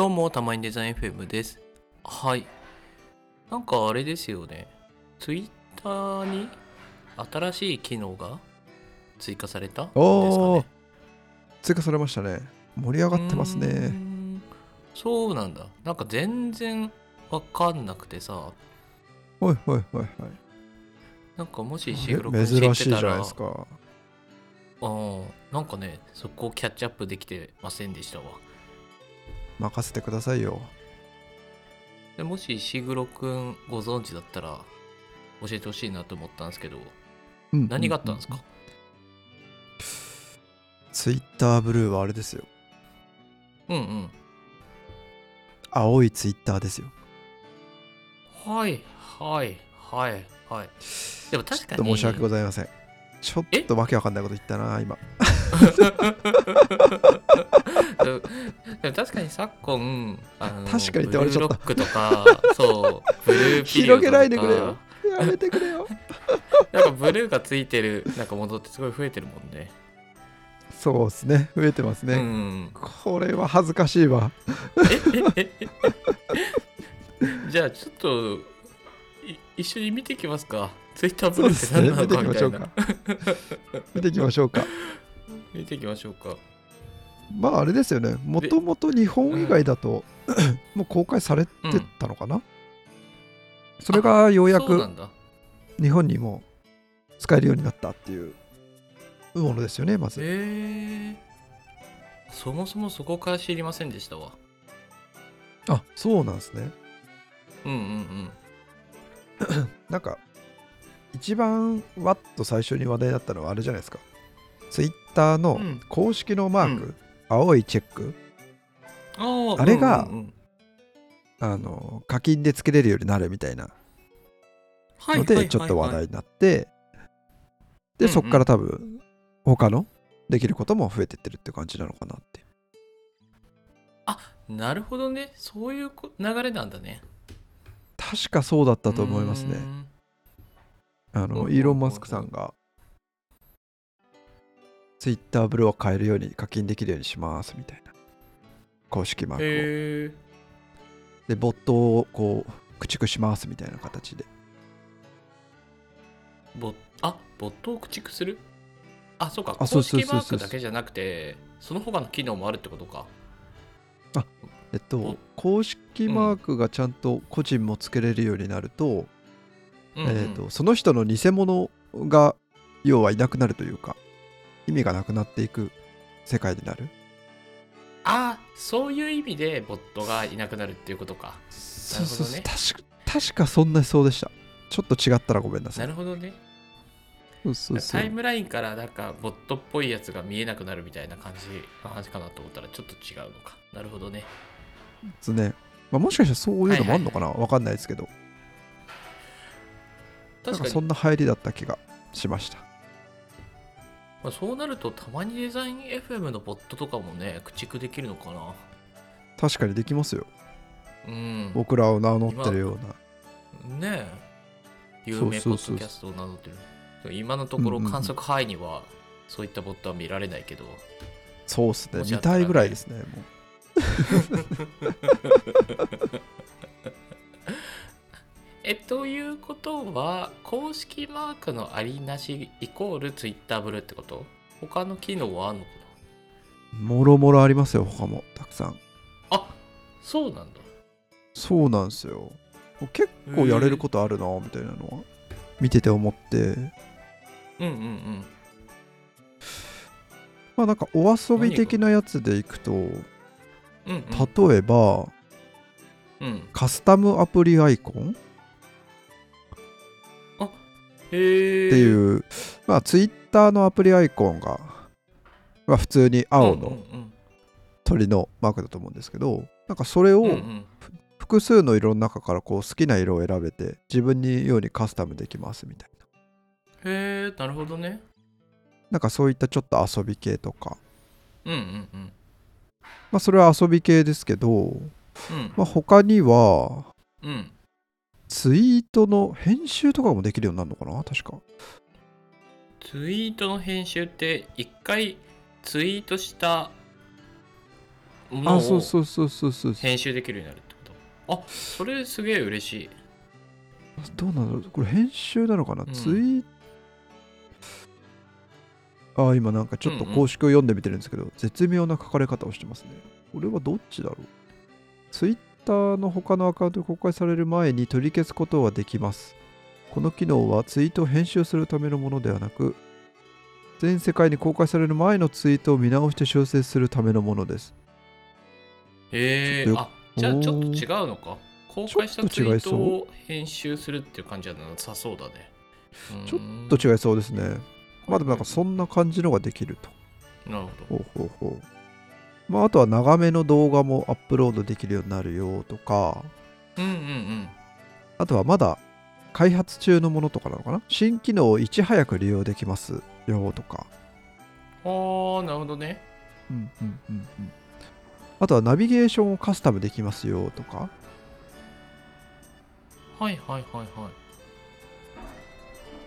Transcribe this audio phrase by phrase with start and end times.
[0.00, 1.60] どうも、たまにデザイン FM です。
[2.02, 2.46] はい。
[3.50, 4.66] なんかあれですよね。
[5.18, 6.48] Twitter に
[7.30, 8.38] 新しい機能が
[9.18, 10.66] 追加されたんですかおーね。
[11.60, 12.40] 追加されましたね
[12.76, 14.42] 盛り上がってますねん
[14.94, 15.66] そうなんだ。
[15.84, 16.90] なんか全然
[17.28, 18.32] わかんなくてさ。
[18.32, 18.52] は
[19.42, 20.08] いはいはいはい
[21.36, 23.66] なんかもしえ石黒君知珍しいじってたら、ゃないですか
[24.80, 28.24] うんなんかね、そこをキャッチアップできてませんでしたわ。
[29.60, 30.60] 任せてくださいよ。
[32.16, 34.60] でもし石黒君ご存知だったら
[35.40, 36.78] 教えてほしいなと思ったんですけど、
[37.52, 37.68] うん。
[37.68, 38.38] 何があったんですか、
[40.92, 42.44] ツイッターブルーはあれですよ。
[43.68, 44.10] うんうん。
[45.70, 46.88] 青いツイッターですよ。
[48.44, 48.82] はい
[49.18, 50.68] はいはいはい。
[51.30, 51.82] でも確ちょかに。
[51.82, 52.68] っと申し訳ございません。
[53.20, 54.96] ちょっとわけわかんないこと言ったな今
[58.04, 61.48] でも確かに昨今、あの確かにって言われちゃった。
[61.48, 64.10] ブルーロックとか、そう、ブルーピリオドとか。
[64.10, 64.76] 広げないでくれよ。
[65.18, 65.86] やめてくれよ。
[66.72, 69.70] なんかブルーがついてるなんかものってすごい増えてるもんね。
[70.78, 71.50] そうですね。
[71.56, 72.70] 増えてますね、うん。
[72.72, 74.30] これは恥ずかしいわ。
[75.36, 75.68] えええ
[77.50, 78.36] じゃあちょっと
[79.26, 80.70] い一緒に見ていきますか。
[80.94, 82.70] ツイッターブルーって何なのかみたいな。
[83.94, 84.64] 見てい きましょうか。
[85.52, 86.36] 見ていきましょうか。
[87.38, 88.16] まああれですよね。
[88.24, 90.04] もともと日本以外だと、
[90.74, 91.52] もう公開されて
[91.98, 92.42] たのかな、
[93.80, 94.88] それがようやく。
[95.80, 96.42] 日本にも
[97.18, 98.34] 使えるようになったっていう
[99.34, 100.20] ものですよねまず。
[100.20, 101.16] へえ
[102.32, 104.32] そもそもそこから知りませんでしたわ。
[105.68, 106.70] あそうなんですね。
[107.64, 109.68] うんうんうん。
[109.88, 110.18] なんか
[111.14, 113.98] 一番わっと最初に話題になったのはあれじゃないですか。
[114.70, 115.80] ツイッターのうん。
[115.88, 116.94] 公式のマーク、うん
[117.30, 118.12] 青いチェック？
[119.16, 120.34] あーあれがうんうんうん。
[121.42, 123.70] あの課金でつけれるようになるみたいな。
[125.08, 126.68] のでちょっと話題になって
[127.96, 129.00] でそこから多分
[129.44, 129.86] 他の
[130.28, 132.44] できることも増えてってるって感じなのかなって。
[134.48, 135.32] なるほどね。
[135.36, 137.00] そういうこ流れなんだね。
[137.96, 139.56] 確かそうだったと思いますね。
[141.12, 142.52] あのイーロン・マスクさんが
[145.00, 147.92] ツイッターブルーを変えるように課金できるようにしますみたいな。
[148.90, 149.46] 公式マークを。
[149.46, 150.12] へえ。
[151.26, 154.26] でボットをこう駆逐しますみたいな形で。
[156.54, 158.36] ボあボットを駆逐する？
[159.18, 159.54] あ、そうか。
[159.54, 163.06] 公式マークだけじゃなくて、その他の機能もあるってことか。
[164.74, 169.06] えっとお公式マークがちゃんと個人もつけれるようになると,、
[169.96, 172.36] うんうんえっとその人の偽物が
[172.84, 173.96] 要はいなくなるというか
[174.70, 175.70] 意味がなくなっていく
[176.24, 176.88] 世界になる？
[178.04, 181.34] あ、そういう意味でボットがいなくなるっていうことか。
[181.50, 182.32] そうそうそう。
[182.32, 184.30] なる確か確かそんなそうでした。
[184.70, 186.32] ちょっと違ったらごめんなさないるほどね。
[187.42, 188.00] そうそうそう。
[188.00, 191.46] タイムラインからなんかボットっぽいやつが見えなくなるみたいな感じ
[191.84, 193.56] の話かなと思ったらちょっと違うのか。
[193.72, 194.20] なるほどね。
[195.02, 195.54] ですね、
[195.90, 198.08] まあ、もしかしたらそういうのもあんのかな、わかんないですけど。
[200.44, 200.68] 確かに。
[200.68, 201.78] かそんな入りだった気が
[202.12, 202.58] しました
[204.22, 208.52] まあ、そうなるとたまにデザイン FM のボットとかもね駆逐できるのかな。
[209.38, 210.26] 確かにできますよ。
[211.08, 211.50] うん。
[211.54, 212.78] 僕らを名乗ってるよう
[213.78, 213.90] な。
[213.90, 214.08] ねえ。
[215.06, 216.50] 有そう名ポそうそうッドキャストを名乗って
[217.04, 217.12] る。
[217.14, 217.92] 今のところうんうんうん。
[217.92, 218.82] 観測範囲には
[219.28, 220.64] そういったボットは見られないけど、
[221.46, 222.00] そうっすね。
[222.00, 222.40] もしあったらね。
[222.40, 223.06] 見たいぐらいですねもう
[228.62, 234.26] えということは公式マークのありなしイコール Twitter ブルーってこと？
[234.60, 235.70] 他の機能はあるのか
[236.78, 238.22] もろもろありますよ他も。
[238.34, 238.68] たくさん。
[238.68, 238.76] な
[239.30, 239.46] あ
[240.02, 240.60] そうなんだ。
[241.32, 242.30] そうなんですよ。
[242.92, 245.04] 結構やれることあるなみたいなのは。
[245.60, 246.36] 見てて思って。
[246.38, 246.70] うん
[247.58, 248.24] うんうん。
[250.56, 252.90] まあなんかお遊び的なやつでいくとうん
[253.86, 254.04] うん。
[254.48, 255.08] 例えば
[256.20, 256.48] うん。
[256.52, 258.14] カスタムアプリアイコン
[261.10, 262.24] っていう、
[262.66, 264.60] まあツイッターのアプリアイコンが、
[265.66, 266.78] まあ、普通に青の
[267.84, 270.26] 鳥のマークだと思うんですけどなんかそれを
[271.18, 275.90] 複数の色の中からこう好きな色を選べて自分にようにカスタムできますみたい
[276.84, 276.90] な。
[276.90, 278.00] へえなるほどね。
[278.90, 280.76] なんかそういったちょっと遊び系とか。
[281.44, 282.12] うんうんうん。
[283.12, 284.80] まあそれは遊び系ですけど、うん。
[285.56, 286.84] まあ、他には
[287.22, 287.50] うん
[288.30, 291.02] ツイートの編集とかもできるようになるのかな？
[291.02, 291.40] 確か。
[292.80, 295.16] ツイートの編集って一回
[295.62, 296.70] ツイートした
[298.30, 299.72] もあそうそうそうそうそう。
[299.74, 300.80] 編集できるようになるってこ
[301.26, 301.42] と？
[301.42, 302.90] あそれすげえ嬉しい。
[304.14, 304.62] どうなんだろう？
[304.70, 305.92] これ編集なのかな、うん。
[305.92, 306.44] ツイ
[309.16, 310.14] あ今なんかちょっとうんうん。
[310.14, 312.90] 公式を読んでみてるんですけど、絶妙な書かれ方をしてますね。
[313.32, 314.24] これはどっちだろう？
[315.10, 319.36] ツイッターの他のアカウントが公開される前に取り消すことはできます。
[319.90, 322.76] この機能はツイートを編集するためのものではなく
[323.80, 327.74] 全世界に公開される前のツイートを見直して修正するためのものです。
[329.10, 331.38] えー、ちょっとあじゃあちょっと違うのか。
[331.68, 335.50] 公開したツイートを編集するっていう感じじゃなさそうだね。
[336.26, 337.58] ちょっと違いそうですね。
[338.06, 339.88] まあでもなんかそんな感じのができると。
[340.50, 340.96] なるほど。
[340.96, 341.79] ほうほうほう。
[342.50, 346.24] まあ、あとは長めの動画もアップロードできるようになるよとか、
[346.76, 347.48] うんうんうん
[348.18, 348.76] あとはまだ
[349.32, 353.86] 開発中のものとかなのかな新機能をいち早く利用できますよとか。
[354.84, 356.02] あーなるほどね
[356.50, 357.52] うんうんうんうん。
[358.40, 360.90] あとはナビゲーションをカスタムできますよとか。
[363.18, 363.86] はいはいはいはい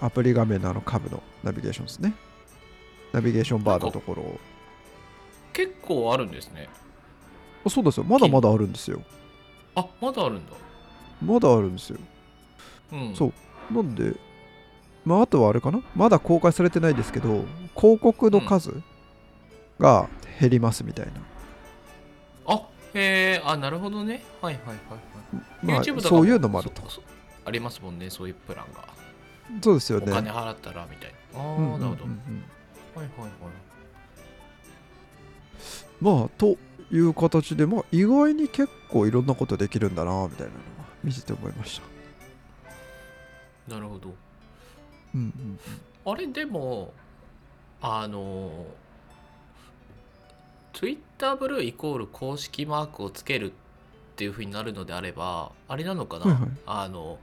[0.00, 2.14] アプリ画面のあの下部のナビゲーションですね。
[3.12, 4.40] ナビゲーションバーのところを。
[5.52, 6.68] 結構あるんですね。
[7.64, 8.04] あそうですよ。
[8.04, 9.02] まだまだあるんですよ。
[9.74, 10.52] あまだあるんだ。
[11.22, 11.98] まだあるんですよ。
[12.92, 13.14] うん。
[13.14, 13.74] そう。
[13.74, 14.14] なんで、
[15.04, 15.82] まあ、あとはあれかな？
[15.94, 17.44] まだ公開されてないですけど、
[17.76, 18.82] 広告の数
[19.78, 20.08] が
[20.40, 21.12] 減りますみたいな。
[22.46, 22.62] あ
[22.94, 24.22] へえあなるほどね。
[24.40, 25.66] はいはいはいはい。
[25.66, 26.82] まあ、YouTube そういうのもあると。
[27.44, 28.88] ありますもんねそういうプランが、
[29.62, 30.10] そうですよね。
[30.10, 31.40] お金払ったらみたいな。
[31.40, 31.78] ああ、うんうんうんうん。
[31.80, 32.04] なるほど。
[33.00, 33.30] はいはいはい
[36.00, 36.56] まあ、と
[36.90, 40.60] いう形で、まあ、意外に結構いろんなことできるんだな、みたいなのが
[41.04, 41.80] 見せて思いまし
[43.68, 43.74] た。
[43.74, 44.14] なるほど。
[45.14, 45.58] うんうん
[46.02, 46.94] あれでも
[47.82, 48.50] あの
[50.72, 53.54] Twitter ブルーイコール公式マークをつけるっ
[54.16, 56.50] ていう風になるのであればあれなのかな、はいはい。
[56.66, 57.18] あの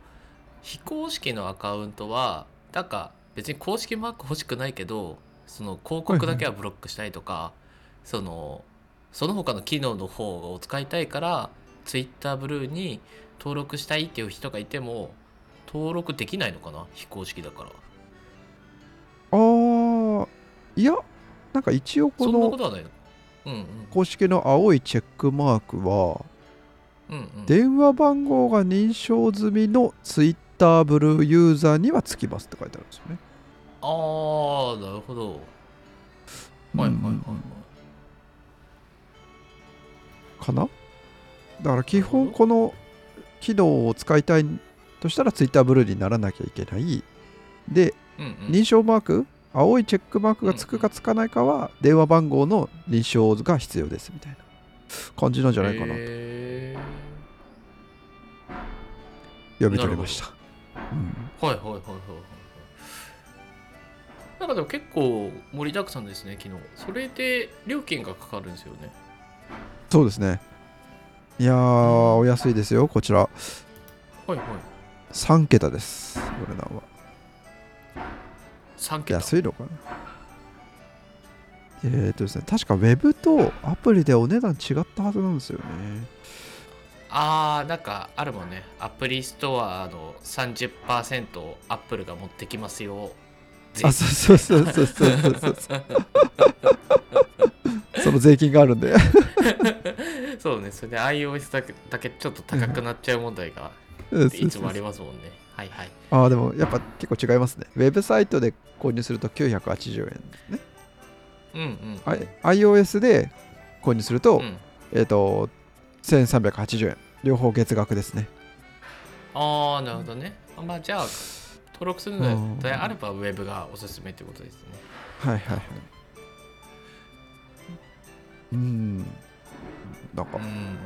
[0.62, 7.52] 非公式のアカウントはなんか別に公式マーク欲しくないけどその広告だけはブロックしたいとか、
[8.08, 8.62] その
[9.12, 11.50] その他の機能の方を使いたいから
[11.84, 13.02] Twitter ブルーに
[13.38, 15.12] 登録したいっていう人がいても
[15.68, 16.86] 登録できないのかな？
[16.94, 17.70] 非公式だから。
[19.38, 20.22] うん。
[20.22, 20.28] ああ、
[20.78, 20.94] いや、
[21.52, 22.90] なんか一応こそんなこのとはないの？
[23.48, 23.66] うんうん。
[23.90, 26.24] 公式の青いチェックマークは、
[27.10, 27.46] うんうん。
[27.46, 33.18] 電話番号が認証済みの Twitter ブルーユーザーにはつきますって書いてあるんですよね。
[33.82, 33.86] あ
[34.78, 35.32] あなるほど。
[35.32, 37.44] はいはいはいはい、うん
[40.48, 40.68] かな？
[41.62, 42.74] だから基本この
[43.40, 44.46] 機能を使いたい
[45.00, 47.04] としたら Twitter ブルーにならなきゃいけない。
[47.70, 48.32] で、うんうん。
[48.52, 49.28] 認証マーク？
[49.54, 54.38] 青いチェックマークがつくかつかないかは電話番号の認証が必要ですみたいな
[55.16, 55.94] 感じなんじゃないかな。
[55.94, 56.78] とへ
[59.60, 60.32] 読み取りました。
[60.76, 61.14] うん。
[61.42, 61.92] ーはいはいはいはいはい。
[64.40, 68.92] なんかでも結構盛りだくさんですね昨日それで料金がかかるんですよね
[69.90, 70.42] そうですね。
[71.40, 73.20] いやー、お安いですよ、こちら。
[73.20, 73.30] は
[74.28, 74.40] いはい
[75.12, 76.84] 3桁です、お値段は。
[78.78, 79.70] 3桁安いのかな？
[81.86, 85.64] えーとですね、確か Web とアプリでお値段違ったはずなんですよね。
[87.10, 93.12] あーなんかあるもんねアプリストアの30%をアップルが持ってきますよ
[93.84, 95.84] あ、そうそうそうそうそうそうそう。
[98.04, 98.96] その税金があるんで。
[100.40, 103.72] そうねそれで iOS だけだけちょっと高くなっちゃう問題が
[104.34, 107.68] いつもありますもんねはいはいああ、でもやっぱ結構違いますね。
[107.76, 110.60] ウェブサイトで購入すると980円ね。
[111.56, 112.12] うんうんあ
[112.50, 113.32] iOS で
[113.82, 114.58] 購入すると、うん
[114.94, 115.50] えっ、と、
[116.04, 116.98] 1380円。
[117.24, 118.30] 両方月額ですね。
[119.34, 121.06] ああなるほどねあまあじゃあ
[121.80, 124.70] 登録するのであればウェブがおすすめってことですね
[125.20, 125.64] はいはいはい。
[128.54, 128.98] うん。
[130.14, 130.78] なんかう、ん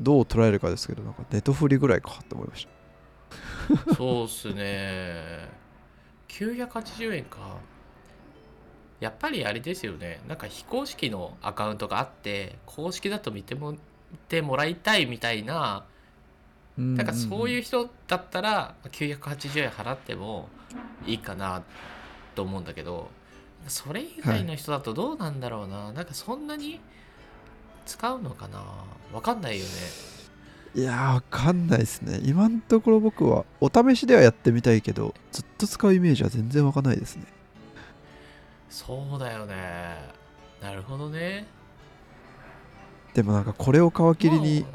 [0.00, 3.94] どう捉えるかですけど、なんかネットフリぐらいかって思いました。
[3.94, 5.48] そうっすね
[6.28, 7.56] 980円か
[9.00, 13.78] やっぱりあれですよねなんか非公式のアカウントがあって公式だと見ても見
[14.28, 15.84] てもらいたいみたいな
[16.76, 20.48] なんかそういう人だったら980円払っても
[21.06, 21.62] いいかな
[22.34, 23.08] と思うんだけど
[23.68, 26.80] それ以外の人だとどうなんだろうな、なんかそんなに
[27.84, 28.62] 使うのかな。
[29.12, 29.70] わかんないよね。
[30.74, 32.20] いやー、わかんないですね。
[32.24, 37.24] 今のところ僕は、お試しではやってみたいけど、ずっと使うイメージは全然わかんないですね。
[38.68, 39.54] そうだよね。
[40.60, 41.46] なるほどね。
[43.14, 44.66] でもなんかこれを皮切りに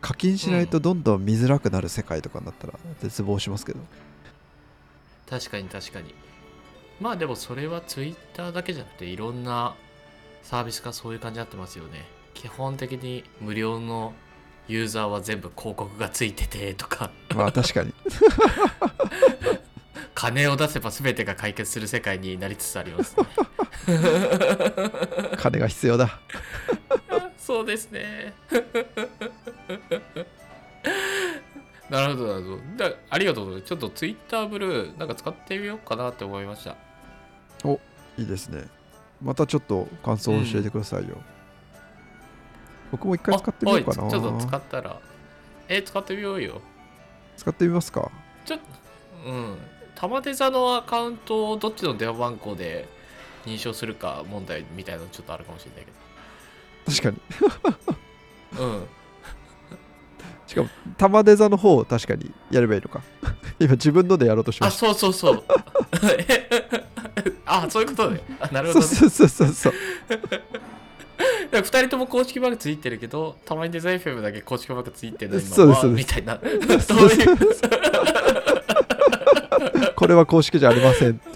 [0.00, 3.80] 課金しないとどんどん見づらくなる世界とかになったら絶望しますけど、
[5.28, 6.14] 確かに確かに。
[7.00, 9.74] まあでもそれは Twitter だけじゃなくていろんな
[10.42, 12.06] サービスがそういう感じになってますよね。
[12.34, 14.14] 基本的に無料の
[14.68, 17.10] ユーザーは全部広告がついててとか。
[17.34, 17.92] まあ確かに。
[20.14, 23.24] 金を出せば全てが解決する世界になりつつありますね。
[25.38, 26.20] 金が必要だ
[27.50, 28.32] そうですね。
[31.88, 32.88] なるほどなるほど。
[32.90, 33.68] だありがとうございます。
[33.68, 36.76] ちょっと Twitter ブルーなんか使ってみようかなって思いました。
[38.16, 38.68] いいですね。
[39.20, 41.16] またちょっと感想を教えてくださいよ、
[42.92, 44.08] 僕も一回使ってみようかな。
[44.08, 45.00] ちょっと使ったら。
[45.68, 46.60] え使ってみようよ。
[47.36, 48.12] 使ってみますか？
[48.44, 49.58] ちょっとうん。
[49.96, 52.86] 玉手座のアカウントをどっちの電話番号で
[53.44, 55.90] 認証するか問題みたいなのちょっとあるかもしれないけ
[56.86, 57.16] 確かに。
[58.56, 58.86] どうん。
[60.46, 60.68] しかも
[60.98, 63.02] 玉デザの方を確かにやればいいのか。
[63.60, 65.44] 今自分のでやろうとしまあしそうそうそう。
[67.46, 68.20] あそういうことね。
[68.40, 68.94] あなるたほどね。
[68.94, 69.74] そうそうそうそう
[71.52, 76.06] 2 人とも公式マークついてるけどたまにデザインフェムだけ公式マークついてないそうですそうです。
[76.08, 76.38] みたいな。
[76.80, 77.36] そういう？
[79.94, 81.28] これは公式じゃありませんって